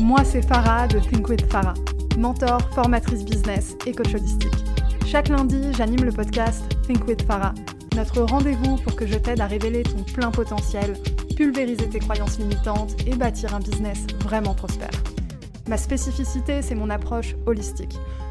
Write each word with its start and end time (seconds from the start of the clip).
Moi, 0.00 0.24
c'est 0.24 0.46
Farah 0.46 0.86
de 0.86 0.98
Think 0.98 1.26
with 1.30 1.50
Farah, 1.50 1.72
mentor, 2.18 2.60
formatrice 2.74 3.24
business 3.24 3.76
et 3.86 3.92
coach 3.92 4.14
holistique. 4.14 4.52
Chaque 5.06 5.28
lundi, 5.28 5.72
j'anime 5.72 6.04
le 6.04 6.12
podcast 6.12 6.62
Think 6.86 7.06
with 7.08 7.22
Farah, 7.22 7.54
notre 7.96 8.20
rendez-vous 8.20 8.76
pour 8.76 8.94
que 8.94 9.06
je 9.06 9.14
t'aide 9.14 9.40
à 9.40 9.46
révéler 9.46 9.84
ton 9.84 10.02
plein 10.02 10.30
potentiel, 10.30 10.98
pulvériser 11.34 11.88
tes 11.88 11.98
croyances 11.98 12.38
limitantes 12.38 12.94
et 13.06 13.16
bâtir 13.16 13.54
un 13.54 13.60
business 13.60 14.06
vraiment 14.22 14.54
prospère. 14.54 14.90
Ma 15.66 15.78
spécificité, 15.78 16.60
c'est 16.60 16.74
mon 16.74 16.90
approche 16.90 17.34
holistique. 17.46 17.98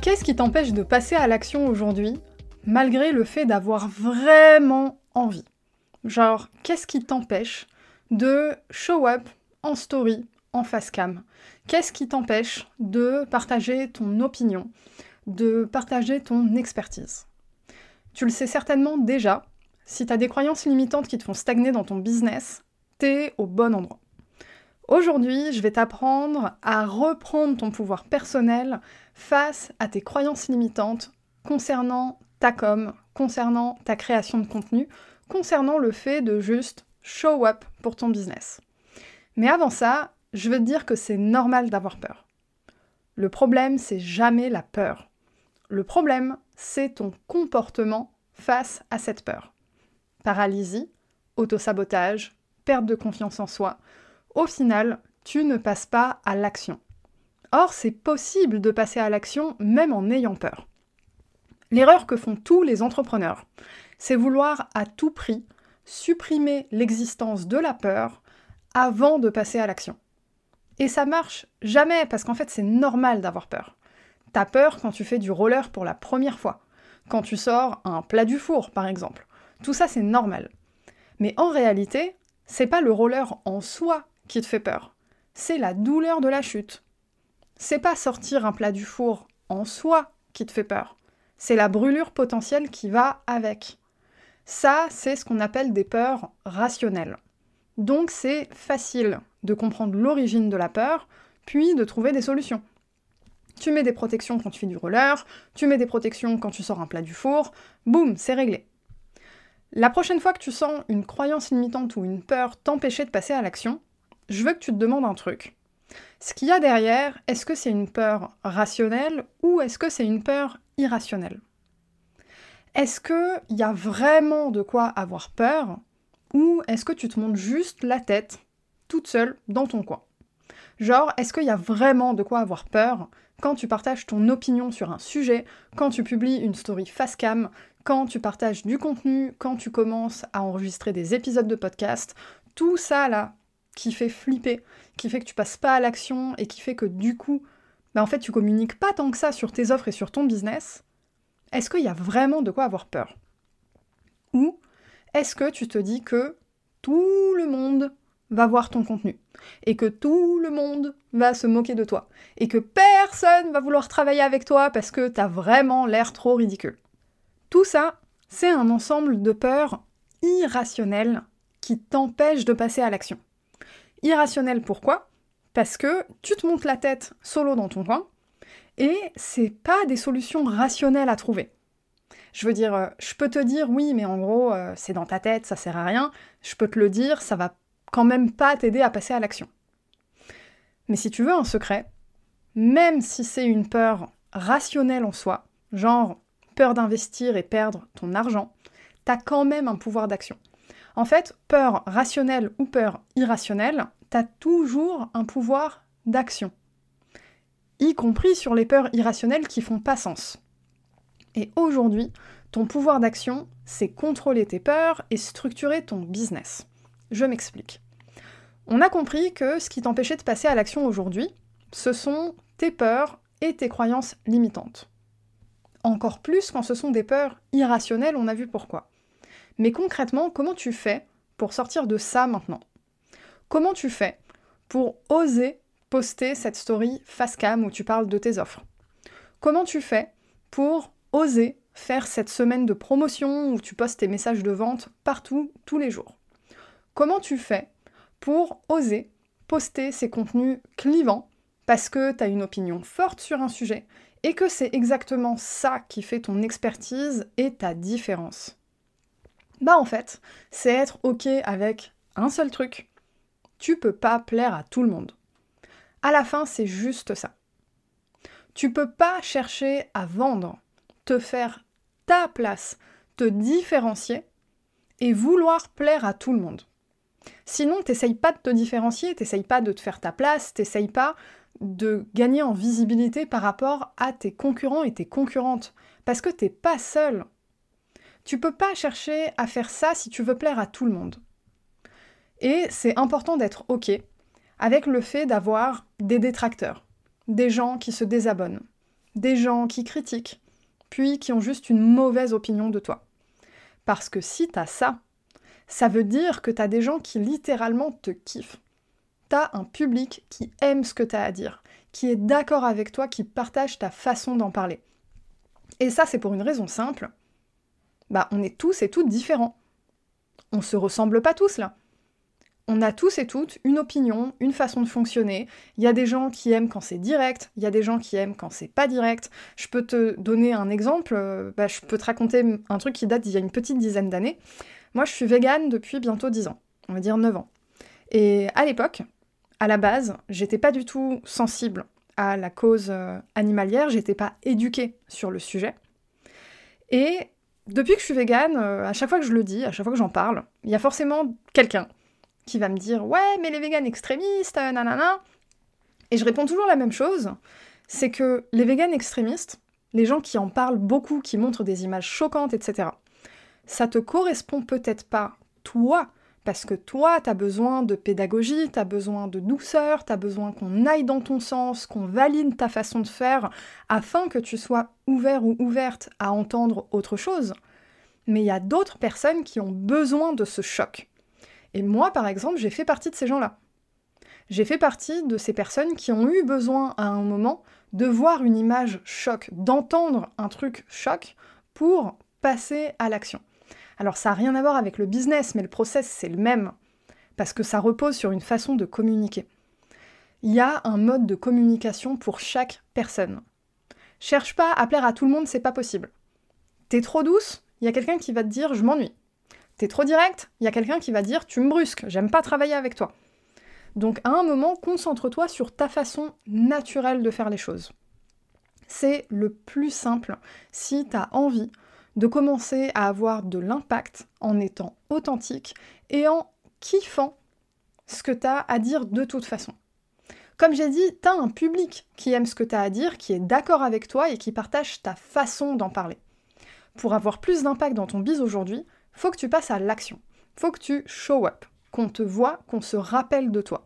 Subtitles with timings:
[0.00, 2.14] Qu'est-ce qui t'empêche de passer à l'action aujourd'hui,
[2.64, 5.44] malgré le fait d'avoir vraiment envie?
[6.04, 7.66] Genre, qu'est-ce qui t'empêche
[8.12, 9.28] de show up
[9.64, 11.24] en story, en face cam?
[11.66, 14.70] Qu'est-ce qui t'empêche de partager ton opinion,
[15.26, 17.26] de partager ton expertise?
[18.14, 19.42] Tu le sais certainement déjà,
[19.84, 22.62] si tu as des croyances limitantes qui te font stagner dans ton business,
[22.98, 23.98] t'es au bon endroit.
[24.88, 28.80] Aujourd'hui, je vais t'apprendre à reprendre ton pouvoir personnel
[29.12, 31.12] face à tes croyances limitantes
[31.44, 34.88] concernant ta com, concernant ta création de contenu,
[35.28, 38.62] concernant le fait de juste show up pour ton business.
[39.36, 42.24] Mais avant ça, je veux te dire que c'est normal d'avoir peur.
[43.14, 45.10] Le problème, c'est jamais la peur.
[45.68, 49.52] Le problème, c'est ton comportement face à cette peur.
[50.24, 50.90] Paralysie,
[51.36, 52.34] autosabotage,
[52.64, 53.78] perte de confiance en soi,
[54.34, 56.80] au final, tu ne passes pas à l'action.
[57.52, 60.68] Or, c'est possible de passer à l'action même en ayant peur.
[61.70, 63.44] L'erreur que font tous les entrepreneurs,
[63.98, 65.44] c'est vouloir à tout prix
[65.84, 68.22] supprimer l'existence de la peur
[68.74, 69.96] avant de passer à l'action.
[70.78, 73.76] Et ça marche jamais parce qu'en fait c'est normal d'avoir peur.
[74.32, 76.60] T'as peur quand tu fais du roller pour la première fois,
[77.08, 79.26] quand tu sors un plat du four par exemple.
[79.62, 80.50] Tout ça c'est normal.
[81.18, 82.16] Mais en réalité,
[82.46, 84.94] c'est pas le roller en soi qui te fait peur.
[85.34, 86.82] C'est la douleur de la chute.
[87.56, 90.96] C'est pas sortir un plat du four en soi qui te fait peur.
[91.38, 93.78] C'est la brûlure potentielle qui va avec.
[94.44, 97.18] Ça, c'est ce qu'on appelle des peurs rationnelles.
[97.76, 101.08] Donc c'est facile de comprendre l'origine de la peur,
[101.46, 102.60] puis de trouver des solutions.
[103.60, 105.24] Tu mets des protections quand tu fais du roller,
[105.54, 107.52] tu mets des protections quand tu sors un plat du four,
[107.86, 108.66] boum, c'est réglé.
[109.72, 113.32] La prochaine fois que tu sens une croyance limitante ou une peur t'empêcher de passer
[113.32, 113.80] à l'action,
[114.28, 115.56] je veux que tu te demandes un truc.
[116.20, 120.04] Ce qu'il y a derrière, est-ce que c'est une peur rationnelle ou est-ce que c'est
[120.04, 121.40] une peur irrationnelle?
[122.74, 125.78] Est-ce qu'il y a vraiment de quoi avoir peur
[126.34, 128.40] ou est-ce que tu te montes juste la tête
[128.88, 130.02] toute seule dans ton coin?
[130.78, 133.08] Genre, est-ce qu'il y a vraiment de quoi avoir peur
[133.40, 135.44] quand tu partages ton opinion sur un sujet,
[135.76, 137.50] quand tu publies une story face cam,
[137.84, 142.14] quand tu partages du contenu, quand tu commences à enregistrer des épisodes de podcast,
[142.54, 143.34] tout ça là,
[143.76, 144.62] qui fait flipper,
[144.96, 147.42] qui fait que tu passes pas à l'action et qui fait que du coup,
[147.94, 150.24] bah en fait, tu communiques pas tant que ça sur tes offres et sur ton
[150.24, 150.84] business,
[151.52, 153.16] est-ce qu'il y a vraiment de quoi avoir peur?
[154.32, 154.58] Ou
[155.14, 156.36] est-ce que tu te dis que
[156.82, 157.92] tout le monde
[158.30, 159.18] va voir ton contenu
[159.64, 163.88] et que tout le monde va se moquer de toi et que personne va vouloir
[163.88, 166.78] travailler avec toi parce que t'as vraiment l'air trop ridicule?
[167.48, 169.82] Tout ça, c'est un ensemble de peurs
[170.22, 171.22] irrationnelles
[171.60, 173.18] qui t'empêchent de passer à l'action.
[174.02, 175.08] Irrationnel pourquoi?
[175.54, 178.06] Parce que tu te montes la tête solo dans ton coin
[178.76, 181.50] et c'est pas des solutions rationnelles à trouver.
[182.32, 185.06] Je veux dire, euh, je peux te dire oui, mais en gros, euh, c'est dans
[185.06, 186.12] ta tête, ça sert à rien.
[186.42, 187.56] Je peux te le dire, ça va
[187.90, 189.48] quand même pas t'aider à passer à l'action.
[190.88, 191.90] Mais si tu veux un secret,
[192.54, 196.20] même si c'est une peur rationnelle en soi, genre
[196.54, 198.52] peur d'investir et perdre ton argent,
[199.04, 200.36] t'as quand même un pouvoir d'action.
[200.98, 206.50] En fait, peur rationnelle ou peur irrationnelle, t'as toujours un pouvoir d'action.
[207.78, 210.42] Y compris sur les peurs irrationnelles qui font pas sens.
[211.36, 212.12] Et aujourd'hui,
[212.50, 216.66] ton pouvoir d'action, c'est contrôler tes peurs et structurer ton business.
[217.12, 217.80] Je m'explique.
[218.66, 221.28] On a compris que ce qui t'empêchait de passer à l'action aujourd'hui,
[221.72, 224.90] ce sont tes peurs et tes croyances limitantes.
[225.84, 228.90] Encore plus quand ce sont des peurs irrationnelles, on a vu pourquoi.
[229.58, 231.04] Mais concrètement, comment tu fais
[231.36, 232.60] pour sortir de ça maintenant?
[233.48, 234.18] Comment tu fais
[234.68, 235.60] pour oser
[235.90, 238.62] poster cette story face cam où tu parles de tes offres?
[239.40, 240.12] Comment tu fais
[240.50, 245.52] pour oser faire cette semaine de promotion où tu postes tes messages de vente partout,
[245.64, 246.16] tous les jours?
[246.94, 247.68] Comment tu fais
[248.20, 249.10] pour oser
[249.46, 251.28] poster ces contenus clivants
[251.66, 253.86] parce que tu as une opinion forte sur un sujet
[254.22, 258.57] et que c'est exactement ça qui fait ton expertise et ta différence?
[259.60, 262.88] Bah en fait, c'est être OK avec un seul truc.
[263.58, 265.12] Tu peux pas plaire à tout le monde.
[266.02, 267.34] À la fin, c'est juste ça.
[268.54, 270.58] Tu peux pas chercher à vendre,
[271.04, 271.64] te faire
[272.06, 272.78] ta place,
[273.16, 274.24] te différencier
[275.00, 276.62] et vouloir plaire à tout le monde.
[277.44, 281.16] Sinon, t'essayes pas de te différencier, t'essayes pas de te faire ta place, t'essayes pas
[281.60, 285.74] de gagner en visibilité par rapport à tes concurrents et tes concurrentes.
[286.04, 287.24] Parce que t'es pas seul.
[288.28, 291.16] Tu peux pas chercher à faire ça si tu veux plaire à tout le monde.
[292.42, 293.90] Et c'est important d'être OK
[294.58, 296.84] avec le fait d'avoir des détracteurs,
[297.26, 298.60] des gens qui se désabonnent,
[299.14, 300.42] des gens qui critiquent,
[300.90, 303.06] puis qui ont juste une mauvaise opinion de toi.
[303.86, 304.98] Parce que si t'as ça,
[305.66, 308.60] ça veut dire que t'as des gens qui littéralement te kiffent.
[309.30, 313.08] T'as un public qui aime ce que t'as à dire, qui est d'accord avec toi,
[313.08, 314.82] qui partage ta façon d'en parler.
[315.80, 317.10] Et ça, c'est pour une raison simple.
[318.10, 319.56] Bah, on est tous et toutes différents.
[320.52, 321.76] On se ressemble pas tous là
[322.68, 325.48] on a tous et toutes une opinion, une façon de fonctionner.
[325.78, 327.98] Il y a des gens qui aiment quand c'est direct, il y a des gens
[327.98, 329.30] qui aiment quand c'est pas direct.
[329.56, 333.06] Je peux te donner un exemple, euh, bah, je peux te raconter un truc qui
[333.06, 334.38] date d'il y a une petite dizaine d'années.
[334.94, 337.48] Moi, je suis végane depuis bientôt 10 ans, on va dire 9 ans.
[338.10, 339.02] Et à l'époque,
[339.60, 341.86] à la base, j'étais pas du tout sensible
[342.18, 345.74] à la cause euh, animalière, j'étais pas éduquée sur le sujet.
[346.90, 347.30] Et
[347.68, 349.84] depuis que je suis végane, euh, à chaque fois que je le dis, à chaque
[349.84, 351.86] fois que j'en parle, il y a forcément quelqu'un
[352.46, 355.20] qui va me dire ouais mais les véganes extrémistes, euh, nanana.
[356.10, 357.30] Et je réponds toujours la même chose,
[357.86, 359.60] c'est que les véganes extrémistes,
[359.92, 362.88] les gens qui en parlent beaucoup, qui montrent des images choquantes, etc.,
[363.66, 366.08] ça te correspond peut-être pas, toi,
[366.48, 371.04] parce que toi, t'as besoin de pédagogie, t'as besoin de douceur, t'as besoin qu'on aille
[371.04, 373.50] dans ton sens, qu'on valide ta façon de faire,
[373.90, 377.52] afin que tu sois ouvert ou ouverte à entendre autre chose.
[378.26, 381.10] Mais il y a d'autres personnes qui ont besoin de ce choc.
[381.74, 383.58] Et moi, par exemple, j'ai fait partie de ces gens-là.
[384.48, 388.42] J'ai fait partie de ces personnes qui ont eu besoin à un moment de voir
[388.42, 391.36] une image choc, d'entendre un truc choc
[391.74, 393.40] pour passer à l'action.
[393.98, 396.72] Alors ça n'a rien à voir avec le business, mais le process c'est le même,
[397.36, 399.46] parce que ça repose sur une façon de communiquer.
[400.42, 403.42] Il y a un mode de communication pour chaque personne.
[404.20, 406.12] Cherche pas à plaire à tout le monde, c'est pas possible.
[406.88, 409.12] T'es trop douce, il y a quelqu'un qui va te dire je m'ennuie.
[409.76, 412.42] T'es trop direct, il y a quelqu'un qui va dire tu me brusques, j'aime pas
[412.42, 413.12] travailler avec toi.
[413.96, 417.92] Donc à un moment, concentre-toi sur ta façon naturelle de faire les choses.
[418.86, 420.38] C'est le plus simple
[420.70, 421.70] si tu as envie
[422.18, 425.76] de commencer à avoir de l'impact en étant authentique
[426.10, 427.38] et en kiffant
[428.08, 429.72] ce que tu as à dire de toute façon.
[430.56, 433.18] Comme j'ai dit, tu as un public qui aime ce que tu as à dire,
[433.18, 436.18] qui est d'accord avec toi et qui partage ta façon d'en parler.
[436.96, 440.20] Pour avoir plus d'impact dans ton biz aujourd'hui, faut que tu passes à l'action.
[440.56, 443.84] Faut que tu show up, qu'on te voit, qu'on se rappelle de toi.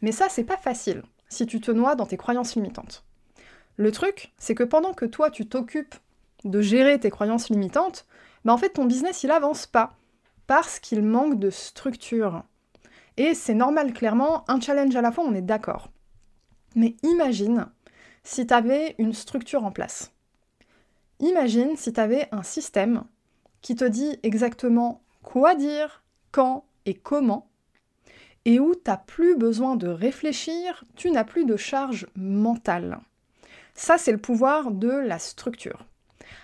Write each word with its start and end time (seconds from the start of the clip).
Mais 0.00 0.12
ça, 0.12 0.30
c'est 0.30 0.44
pas 0.44 0.56
facile 0.56 1.02
si 1.28 1.44
tu 1.44 1.60
te 1.60 1.70
noies 1.70 1.94
dans 1.94 2.06
tes 2.06 2.16
croyances 2.16 2.54
limitantes. 2.54 3.04
Le 3.76 3.92
truc, 3.92 4.32
c'est 4.38 4.54
que 4.54 4.64
pendant 4.64 4.94
que 4.94 5.04
toi, 5.04 5.30
tu 5.30 5.46
t'occupes 5.46 5.96
de 6.46 6.60
gérer 6.60 6.98
tes 6.98 7.10
croyances 7.10 7.50
limitantes, 7.50 8.06
bah 8.44 8.52
en 8.52 8.58
fait, 8.58 8.70
ton 8.70 8.84
business, 8.84 9.22
il 9.22 9.30
avance 9.30 9.66
pas 9.66 9.96
parce 10.46 10.78
qu'il 10.78 11.02
manque 11.02 11.38
de 11.38 11.50
structure. 11.50 12.44
Et 13.16 13.34
c'est 13.34 13.54
normal, 13.54 13.92
clairement, 13.92 14.44
un 14.48 14.60
challenge 14.60 14.94
à 14.94 15.02
la 15.02 15.10
fois, 15.10 15.24
on 15.24 15.34
est 15.34 15.42
d'accord. 15.42 15.90
Mais 16.74 16.96
imagine 17.02 17.66
si 18.22 18.46
tu 18.46 18.54
avais 18.54 18.94
une 18.98 19.12
structure 19.12 19.64
en 19.64 19.70
place. 19.70 20.12
Imagine 21.20 21.76
si 21.76 21.92
tu 21.92 22.00
avais 22.00 22.28
un 22.32 22.42
système 22.42 23.04
qui 23.62 23.74
te 23.74 23.84
dit 23.84 24.18
exactement 24.22 25.02
quoi 25.22 25.54
dire, 25.54 26.02
quand 26.30 26.64
et 26.84 26.94
comment, 26.94 27.48
et 28.44 28.60
où 28.60 28.74
tu 28.74 28.82
n'as 28.86 28.96
plus 28.96 29.36
besoin 29.36 29.76
de 29.76 29.88
réfléchir, 29.88 30.84
tu 30.94 31.10
n'as 31.10 31.24
plus 31.24 31.44
de 31.44 31.56
charge 31.56 32.06
mentale. 32.14 33.00
Ça, 33.74 33.98
c'est 33.98 34.12
le 34.12 34.18
pouvoir 34.18 34.70
de 34.70 34.90
la 34.90 35.18
structure. 35.18 35.84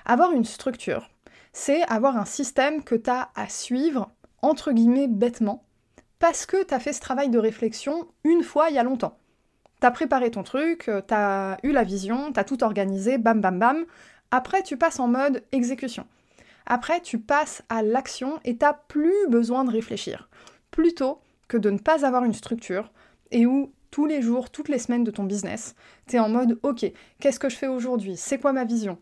Avoir 0.04 0.32
une 0.32 0.44
structure, 0.44 1.10
c'est 1.52 1.82
avoir 1.90 2.16
un 2.16 2.24
système 2.24 2.82
que 2.82 2.94
tu 2.94 3.10
as 3.10 3.30
à 3.34 3.48
suivre, 3.48 4.10
entre 4.40 4.72
guillemets, 4.72 5.08
bêtement, 5.08 5.64
parce 6.18 6.46
que 6.46 6.64
tu 6.64 6.72
as 6.72 6.80
fait 6.80 6.92
ce 6.92 7.00
travail 7.00 7.30
de 7.30 7.38
réflexion 7.38 8.06
une 8.24 8.42
fois 8.42 8.70
il 8.70 8.76
y 8.76 8.78
a 8.78 8.84
longtemps. 8.84 9.18
Tu 9.80 9.86
as 9.86 9.90
préparé 9.90 10.30
ton 10.30 10.44
truc, 10.44 10.84
tu 10.84 11.14
as 11.14 11.58
eu 11.62 11.72
la 11.72 11.82
vision, 11.82 12.32
tu 12.32 12.38
as 12.38 12.44
tout 12.44 12.62
organisé, 12.62 13.18
bam 13.18 13.40
bam 13.40 13.58
bam. 13.58 13.84
Après, 14.30 14.62
tu 14.62 14.76
passes 14.76 15.00
en 15.00 15.08
mode 15.08 15.42
exécution. 15.52 16.06
Après, 16.66 17.00
tu 17.00 17.18
passes 17.18 17.62
à 17.68 17.82
l'action 17.82 18.38
et 18.44 18.56
t'as 18.56 18.72
plus 18.72 19.26
besoin 19.28 19.64
de 19.64 19.70
réfléchir. 19.70 20.28
Plutôt 20.70 21.20
que 21.48 21.56
de 21.56 21.70
ne 21.70 21.78
pas 21.78 22.06
avoir 22.06 22.24
une 22.24 22.32
structure 22.32 22.92
et 23.30 23.44
où 23.44 23.72
tous 23.90 24.06
les 24.06 24.22
jours, 24.22 24.50
toutes 24.50 24.68
les 24.68 24.78
semaines 24.78 25.04
de 25.04 25.10
ton 25.10 25.24
business, 25.24 25.74
tu 26.06 26.16
es 26.16 26.18
en 26.20 26.28
mode 26.28 26.58
OK, 26.62 26.86
qu'est-ce 27.20 27.40
que 27.40 27.48
je 27.48 27.56
fais 27.56 27.66
aujourd'hui? 27.66 28.16
C'est 28.16 28.38
quoi 28.38 28.52
ma 28.52 28.64
vision? 28.64 28.98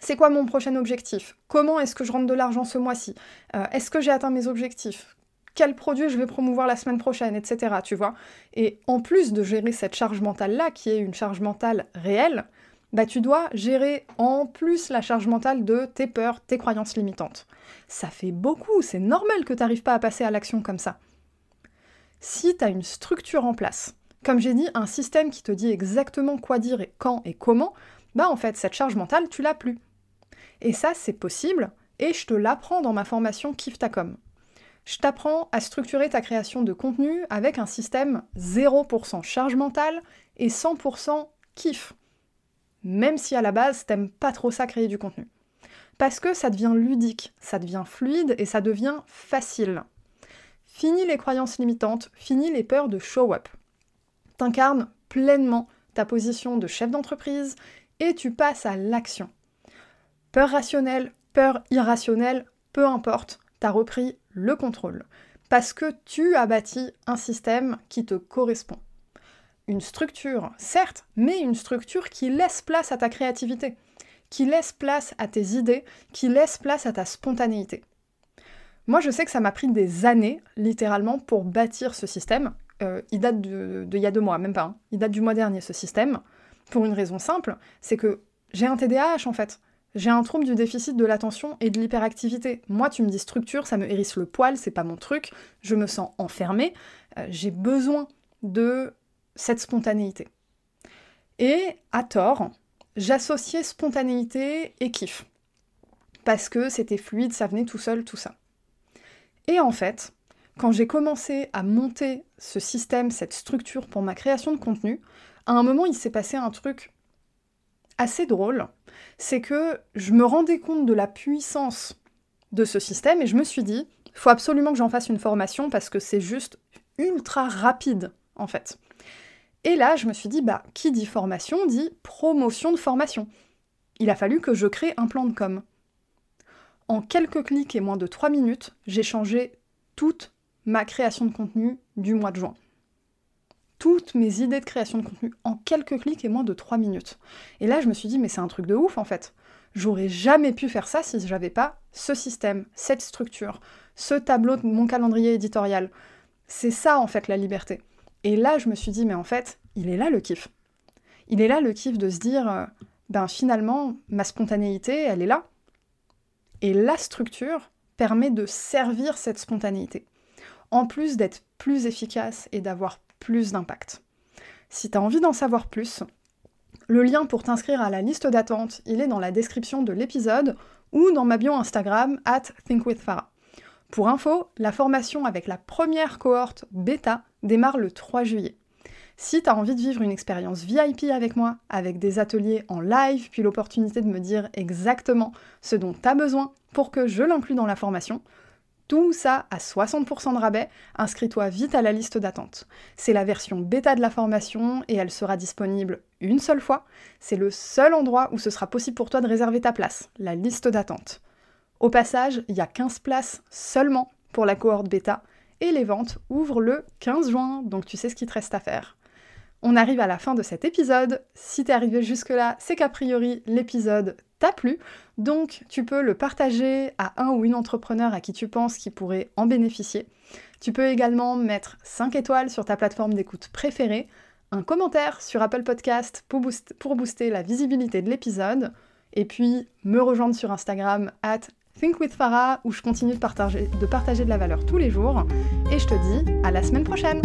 C'est 0.00 0.16
quoi 0.16 0.30
mon 0.30 0.46
prochain 0.46 0.74
objectif? 0.76 1.36
Comment 1.46 1.78
est-ce 1.78 1.94
que 1.94 2.04
je 2.04 2.12
rentre 2.12 2.26
de 2.26 2.34
l'argent 2.34 2.64
ce 2.64 2.78
mois-ci? 2.78 3.14
Euh, 3.54 3.64
Est-ce 3.72 3.90
que 3.90 4.00
j'ai 4.00 4.10
atteint 4.10 4.30
mes 4.30 4.46
objectifs? 4.46 5.16
Quel 5.54 5.76
produit 5.76 6.08
je 6.08 6.16
vais 6.16 6.26
promouvoir 6.26 6.66
la 6.66 6.76
semaine 6.76 6.98
prochaine, 6.98 7.36
etc. 7.36 7.76
Tu 7.84 7.94
vois? 7.94 8.14
Et 8.54 8.80
en 8.86 9.00
plus 9.00 9.32
de 9.32 9.42
gérer 9.42 9.72
cette 9.72 9.94
charge 9.94 10.20
mentale-là, 10.20 10.70
qui 10.70 10.90
est 10.90 10.98
une 10.98 11.14
charge 11.14 11.40
mentale 11.40 11.86
réelle, 11.94 12.46
bah 12.92 13.06
tu 13.06 13.20
dois 13.20 13.48
gérer 13.52 14.06
en 14.18 14.46
plus 14.46 14.88
la 14.88 15.00
charge 15.00 15.26
mentale 15.26 15.64
de 15.64 15.86
tes 15.94 16.06
peurs, 16.06 16.40
tes 16.40 16.58
croyances 16.58 16.96
limitantes. 16.96 17.46
Ça 17.88 18.08
fait 18.08 18.32
beaucoup, 18.32 18.82
c'est 18.82 18.98
normal 18.98 19.44
que 19.44 19.52
tu 19.52 19.60
n'arrives 19.60 19.82
pas 19.82 19.94
à 19.94 19.98
passer 19.98 20.24
à 20.24 20.30
l'action 20.30 20.62
comme 20.62 20.78
ça. 20.78 20.98
Si 22.20 22.56
tu 22.56 22.64
as 22.64 22.68
une 22.68 22.82
structure 22.82 23.44
en 23.44 23.54
place, 23.54 23.94
comme 24.24 24.40
j'ai 24.40 24.54
dit, 24.54 24.68
un 24.74 24.86
système 24.86 25.30
qui 25.30 25.42
te 25.42 25.52
dit 25.52 25.70
exactement 25.70 26.36
quoi 26.36 26.58
dire 26.58 26.80
et 26.80 26.92
quand 26.98 27.22
et 27.24 27.34
comment, 27.34 27.74
bah 28.14 28.28
en 28.28 28.36
fait, 28.36 28.56
cette 28.56 28.74
charge 28.74 28.96
mentale, 28.96 29.28
tu 29.28 29.42
l'as 29.42 29.54
plus. 29.54 29.78
Et 30.60 30.72
ça, 30.72 30.92
c'est 30.94 31.12
possible, 31.12 31.70
et 31.98 32.12
je 32.12 32.26
te 32.26 32.34
l'apprends 32.34 32.80
dans 32.80 32.92
ma 32.92 33.04
formation 33.04 33.52
Kiftacom. 33.52 34.16
Je 34.84 34.98
t'apprends 34.98 35.48
à 35.52 35.60
structurer 35.60 36.08
ta 36.08 36.20
création 36.20 36.62
de 36.62 36.72
contenu 36.72 37.24
avec 37.30 37.58
un 37.58 37.66
système 37.66 38.22
0% 38.36 39.22
charge 39.22 39.54
mentale 39.54 40.02
et 40.36 40.48
100% 40.48 41.28
kiff. 41.54 41.92
Même 42.82 43.18
si 43.18 43.36
à 43.36 43.42
la 43.42 43.52
base, 43.52 43.84
t'aimes 43.84 44.10
pas 44.10 44.32
trop 44.32 44.50
ça 44.50 44.66
créer 44.66 44.88
du 44.88 44.98
contenu. 44.98 45.28
Parce 45.98 46.18
que 46.18 46.32
ça 46.32 46.48
devient 46.48 46.72
ludique, 46.74 47.34
ça 47.40 47.58
devient 47.58 47.84
fluide 47.86 48.34
et 48.38 48.46
ça 48.46 48.62
devient 48.62 48.96
facile. 49.06 49.84
Fini 50.66 51.04
les 51.04 51.18
croyances 51.18 51.58
limitantes, 51.58 52.10
fini 52.14 52.50
les 52.50 52.64
peurs 52.64 52.88
de 52.88 52.98
show-up. 52.98 53.48
T'incarnes 54.38 54.90
pleinement 55.10 55.68
ta 55.92 56.06
position 56.06 56.56
de 56.56 56.66
chef 56.66 56.90
d'entreprise 56.90 57.54
et 57.98 58.14
tu 58.14 58.32
passes 58.32 58.64
à 58.64 58.76
l'action. 58.76 59.28
Peur 60.32 60.50
rationnelle, 60.50 61.12
peur 61.32 61.64
irrationnelle, 61.70 62.44
peu 62.72 62.86
importe, 62.86 63.40
t'as 63.58 63.70
repris 63.70 64.16
le 64.30 64.54
contrôle. 64.54 65.04
Parce 65.48 65.72
que 65.72 65.92
tu 66.04 66.36
as 66.36 66.46
bâti 66.46 66.92
un 67.08 67.16
système 67.16 67.78
qui 67.88 68.04
te 68.04 68.14
correspond. 68.14 68.78
Une 69.66 69.80
structure, 69.80 70.52
certes, 70.56 71.04
mais 71.16 71.40
une 71.40 71.56
structure 71.56 72.08
qui 72.08 72.30
laisse 72.30 72.62
place 72.62 72.92
à 72.92 72.96
ta 72.96 73.08
créativité, 73.08 73.76
qui 74.30 74.46
laisse 74.46 74.72
place 74.72 75.14
à 75.18 75.26
tes 75.26 75.42
idées, 75.56 75.84
qui 76.12 76.28
laisse 76.28 76.58
place 76.58 76.86
à 76.86 76.92
ta 76.92 77.04
spontanéité. 77.04 77.82
Moi, 78.86 79.00
je 79.00 79.10
sais 79.10 79.24
que 79.24 79.30
ça 79.32 79.40
m'a 79.40 79.52
pris 79.52 79.68
des 79.68 80.06
années, 80.06 80.40
littéralement, 80.56 81.18
pour 81.18 81.44
bâtir 81.44 81.94
ce 81.94 82.06
système. 82.06 82.54
Euh, 82.82 83.02
il 83.10 83.18
date 83.18 83.40
de, 83.40 83.86
il 83.92 84.00
y 84.00 84.06
a 84.06 84.10
deux 84.12 84.20
mois, 84.20 84.38
même 84.38 84.52
pas. 84.52 84.62
Hein. 84.62 84.76
Il 84.92 85.00
date 85.00 85.10
du 85.10 85.20
mois 85.20 85.34
dernier, 85.34 85.60
ce 85.60 85.72
système. 85.72 86.20
Pour 86.70 86.86
une 86.86 86.92
raison 86.92 87.18
simple, 87.18 87.56
c'est 87.80 87.96
que 87.96 88.22
j'ai 88.52 88.66
un 88.66 88.76
TDAH, 88.76 89.26
en 89.26 89.32
fait. 89.32 89.60
J'ai 89.94 90.10
un 90.10 90.22
trouble 90.22 90.44
du 90.44 90.54
déficit 90.54 90.96
de 90.96 91.04
l'attention 91.04 91.56
et 91.60 91.70
de 91.70 91.80
l'hyperactivité. 91.80 92.62
Moi, 92.68 92.90
tu 92.90 93.02
me 93.02 93.08
dis 93.08 93.18
structure, 93.18 93.66
ça 93.66 93.76
me 93.76 93.90
hérisse 93.90 94.16
le 94.16 94.26
poil, 94.26 94.56
c'est 94.56 94.70
pas 94.70 94.84
mon 94.84 94.96
truc, 94.96 95.32
je 95.62 95.74
me 95.74 95.86
sens 95.86 96.10
enfermée, 96.18 96.74
euh, 97.18 97.26
j'ai 97.30 97.50
besoin 97.50 98.06
de 98.42 98.94
cette 99.34 99.58
spontanéité. 99.58 100.28
Et 101.40 101.76
à 101.90 102.04
tort, 102.04 102.50
j'associais 102.96 103.64
spontanéité 103.64 104.74
et 104.78 104.90
kiff. 104.90 105.26
Parce 106.24 106.48
que 106.48 106.68
c'était 106.68 106.98
fluide, 106.98 107.32
ça 107.32 107.46
venait 107.46 107.64
tout 107.64 107.78
seul, 107.78 108.04
tout 108.04 108.16
ça. 108.16 108.36
Et 109.48 109.58
en 109.58 109.72
fait, 109.72 110.12
quand 110.58 110.70
j'ai 110.70 110.86
commencé 110.86 111.48
à 111.52 111.62
monter 111.62 112.24
ce 112.38 112.60
système, 112.60 113.10
cette 113.10 113.32
structure 113.32 113.86
pour 113.86 114.02
ma 114.02 114.14
création 114.14 114.52
de 114.52 114.58
contenu, 114.58 115.00
à 115.46 115.52
un 115.52 115.62
moment, 115.62 115.86
il 115.86 115.94
s'est 115.94 116.10
passé 116.10 116.36
un 116.36 116.50
truc 116.50 116.92
assez 117.98 118.26
drôle, 118.26 118.68
c'est 119.18 119.40
que 119.40 119.78
je 119.94 120.12
me 120.12 120.24
rendais 120.24 120.58
compte 120.58 120.86
de 120.86 120.92
la 120.92 121.06
puissance 121.06 122.00
de 122.52 122.64
ce 122.64 122.78
système 122.78 123.22
et 123.22 123.26
je 123.26 123.36
me 123.36 123.44
suis 123.44 123.62
dit, 123.62 123.86
faut 124.14 124.30
absolument 124.30 124.72
que 124.72 124.78
j'en 124.78 124.88
fasse 124.88 125.08
une 125.08 125.18
formation 125.18 125.70
parce 125.70 125.90
que 125.90 125.98
c'est 125.98 126.20
juste 126.20 126.58
ultra 126.98 127.48
rapide 127.48 128.12
en 128.36 128.46
fait. 128.46 128.78
Et 129.64 129.76
là, 129.76 129.96
je 129.96 130.06
me 130.06 130.12
suis 130.12 130.28
dit, 130.28 130.42
bah, 130.42 130.62
qui 130.74 130.90
dit 130.90 131.06
formation 131.06 131.66
dit 131.66 131.90
promotion 132.02 132.72
de 132.72 132.78
formation. 132.78 133.28
Il 133.98 134.08
a 134.08 134.16
fallu 134.16 134.40
que 134.40 134.54
je 134.54 134.66
crée 134.66 134.94
un 134.96 135.06
plan 135.06 135.26
de 135.26 135.34
com. 135.34 135.62
En 136.88 137.02
quelques 137.02 137.44
clics 137.44 137.76
et 137.76 137.80
moins 137.80 137.98
de 137.98 138.06
3 138.06 138.30
minutes, 138.30 138.74
j'ai 138.86 139.02
changé 139.02 139.52
toute 139.96 140.32
ma 140.64 140.84
création 140.84 141.26
de 141.26 141.32
contenu 141.32 141.78
du 141.96 142.14
mois 142.14 142.32
de 142.32 142.40
juin 142.40 142.54
toutes 143.80 144.14
mes 144.14 144.42
idées 144.42 144.60
de 144.60 144.64
création 144.64 144.98
de 144.98 145.08
contenu 145.08 145.32
en 145.42 145.54
quelques 145.56 145.98
clics 146.00 146.24
et 146.24 146.28
moins 146.28 146.44
de 146.44 146.52
3 146.52 146.78
minutes. 146.78 147.18
Et 147.60 147.66
là, 147.66 147.80
je 147.80 147.88
me 147.88 147.94
suis 147.94 148.08
dit, 148.08 148.18
mais 148.18 148.28
c'est 148.28 148.40
un 148.40 148.46
truc 148.46 148.66
de 148.66 148.76
ouf 148.76 148.98
en 148.98 149.04
fait. 149.04 149.32
J'aurais 149.74 150.08
jamais 150.08 150.52
pu 150.52 150.68
faire 150.68 150.86
ça 150.86 151.02
si 151.02 151.26
j'avais 151.26 151.50
pas 151.50 151.80
ce 151.90 152.14
système, 152.14 152.66
cette 152.74 153.00
structure, 153.00 153.60
ce 153.96 154.14
tableau 154.14 154.56
de 154.56 154.66
mon 154.66 154.86
calendrier 154.86 155.32
éditorial. 155.32 155.90
C'est 156.46 156.70
ça 156.70 157.00
en 157.00 157.06
fait 157.06 157.26
la 157.26 157.38
liberté. 157.38 157.80
Et 158.22 158.36
là, 158.36 158.58
je 158.58 158.68
me 158.68 158.74
suis 158.74 158.92
dit, 158.92 159.06
mais 159.06 159.14
en 159.14 159.24
fait, 159.24 159.58
il 159.76 159.88
est 159.88 159.96
là 159.96 160.10
le 160.10 160.20
kiff. 160.20 160.48
Il 161.28 161.40
est 161.40 161.48
là 161.48 161.62
le 161.62 161.72
kiff 161.72 161.96
de 161.96 162.10
se 162.10 162.18
dire, 162.18 162.50
euh, 162.50 162.66
ben 163.08 163.28
finalement, 163.28 163.96
ma 164.08 164.24
spontanéité, 164.24 165.04
elle 165.04 165.22
est 165.22 165.26
là. 165.26 165.46
Et 166.60 166.74
la 166.74 166.98
structure 166.98 167.70
permet 167.96 168.30
de 168.30 168.44
servir 168.44 169.16
cette 169.16 169.38
spontanéité. 169.38 170.04
En 170.70 170.86
plus 170.86 171.16
d'être 171.16 171.42
plus 171.56 171.86
efficace 171.86 172.48
et 172.52 172.60
d'avoir 172.60 173.00
plus 173.20 173.52
d'impact. 173.52 174.02
Si 174.68 174.90
tu 174.90 174.98
as 174.98 175.02
envie 175.02 175.20
d'en 175.20 175.32
savoir 175.32 175.68
plus, 175.68 176.02
le 176.88 177.04
lien 177.04 177.24
pour 177.24 177.44
t'inscrire 177.44 177.80
à 177.80 177.90
la 177.90 178.02
liste 178.02 178.26
d'attente, 178.26 178.82
il 178.86 179.00
est 179.00 179.06
dans 179.06 179.20
la 179.20 179.30
description 179.30 179.82
de 179.82 179.92
l'épisode 179.92 180.56
ou 180.92 181.12
dans 181.12 181.24
ma 181.24 181.36
bio 181.36 181.52
Instagram 181.54 182.18
at 182.24 182.42
thinkwithfarah. 182.66 183.30
Pour 183.90 184.08
info, 184.08 184.50
la 184.58 184.72
formation 184.72 185.24
avec 185.24 185.46
la 185.46 185.56
première 185.56 186.18
cohorte 186.18 186.64
bêta 186.72 187.22
démarre 187.42 187.78
le 187.78 187.90
3 187.90 188.24
juillet. 188.24 188.56
Si 189.16 189.42
tu 189.42 189.50
envie 189.50 189.74
de 189.74 189.80
vivre 189.80 190.00
une 190.00 190.10
expérience 190.10 190.62
VIP 190.62 191.04
avec 191.12 191.36
moi, 191.36 191.58
avec 191.68 191.98
des 191.98 192.18
ateliers 192.18 192.64
en 192.68 192.80
live, 192.80 193.28
puis 193.30 193.42
l'opportunité 193.42 194.00
de 194.00 194.06
me 194.06 194.18
dire 194.18 194.48
exactement 194.54 195.32
ce 195.60 195.76
dont 195.76 195.92
tu 195.92 196.16
besoin 196.16 196.52
pour 196.72 196.90
que 196.90 197.06
je 197.06 197.22
l'inclue 197.22 197.54
dans 197.54 197.66
la 197.66 197.76
formation, 197.76 198.22
tout 198.90 199.12
ça 199.12 199.46
à 199.52 199.58
60% 199.58 200.34
de 200.34 200.38
rabais, 200.40 200.68
inscris-toi 200.96 201.48
vite 201.48 201.76
à 201.76 201.80
la 201.80 201.92
liste 201.92 202.18
d'attente. 202.18 202.66
C'est 202.96 203.12
la 203.12 203.22
version 203.22 203.60
bêta 203.60 203.94
de 203.94 204.00
la 204.00 204.10
formation 204.10 204.82
et 204.88 204.96
elle 204.96 205.12
sera 205.12 205.36
disponible 205.36 206.02
une 206.20 206.40
seule 206.40 206.60
fois. 206.60 206.84
C'est 207.20 207.36
le 207.36 207.52
seul 207.52 207.94
endroit 207.94 208.30
où 208.32 208.38
ce 208.38 208.50
sera 208.50 208.66
possible 208.66 208.96
pour 208.96 209.08
toi 209.08 209.20
de 209.20 209.28
réserver 209.28 209.60
ta 209.60 209.72
place, 209.72 210.10
la 210.18 210.34
liste 210.34 210.66
d'attente. 210.66 211.22
Au 211.78 211.88
passage, 211.88 212.42
il 212.48 212.56
y 212.56 212.60
a 212.60 212.66
15 212.66 212.98
places 212.98 213.44
seulement 213.48 214.10
pour 214.32 214.44
la 214.44 214.56
cohorte 214.56 214.88
bêta 214.88 215.22
et 215.60 215.70
les 215.70 215.84
ventes 215.84 216.18
ouvrent 216.28 216.60
le 216.60 216.84
15 216.98 217.30
juin, 217.30 217.62
donc 217.64 217.86
tu 217.86 217.96
sais 217.96 218.08
ce 218.08 218.16
qu'il 218.16 218.26
te 218.26 218.32
reste 218.32 218.54
à 218.54 218.60
faire. 218.60 218.96
On 219.62 219.76
arrive 219.76 220.00
à 220.00 220.08
la 220.08 220.18
fin 220.18 220.34
de 220.34 220.42
cet 220.42 220.64
épisode. 220.64 221.22
Si 221.34 221.62
t'es 221.62 221.72
arrivé 221.72 222.02
jusque-là, 222.02 222.56
c'est 222.58 222.74
qu'a 222.74 222.88
priori 222.88 223.44
l'épisode 223.46 224.16
t'a 224.40 224.50
plu. 224.52 224.80
Donc 225.18 225.62
tu 225.68 225.84
peux 225.84 226.02
le 226.02 226.14
partager 226.14 226.90
à 226.98 227.22
un 227.22 227.30
ou 227.30 227.44
une 227.44 227.54
entrepreneur 227.54 228.12
à 228.12 228.20
qui 228.20 228.32
tu 228.32 228.48
penses 228.48 228.76
qui 228.76 228.90
pourrait 228.90 229.30
en 229.36 229.46
bénéficier. 229.46 230.06
Tu 230.60 230.72
peux 230.72 230.88
également 230.88 231.36
mettre 231.36 231.78
5 231.84 232.16
étoiles 232.16 232.50
sur 232.50 232.64
ta 232.64 232.76
plateforme 232.76 233.14
d'écoute 233.14 233.48
préférée, 233.52 234.08
un 234.50 234.62
commentaire 234.62 235.22
sur 235.22 235.40
Apple 235.42 235.62
Podcast 235.62 236.24
pour 236.28 236.96
booster, 236.96 237.30
la 237.30 237.42
visibilité 237.42 238.02
de 238.02 238.10
l'épisode, 238.10 238.72
et 239.12 239.24
puis 239.24 239.68
me 239.84 240.02
rejoindre 240.02 240.34
sur 240.34 240.50
Instagram 240.50 241.12
at 241.22 241.40
thinkwithfarah 241.78 242.60
où 242.64 242.72
je 242.72 242.82
continue 242.82 243.14
de 243.14 243.18
partager 243.18 244.24
de 244.24 244.28
la 244.28 244.38
valeur 244.38 244.66
tous 244.66 244.76
les 244.76 244.90
jours. 244.90 245.24
Et 245.72 245.78
je 245.78 245.86
te 245.86 245.94
dis 245.94 246.32
à 246.44 246.50
la 246.50 246.62
semaine 246.62 246.84
prochaine 246.84 247.22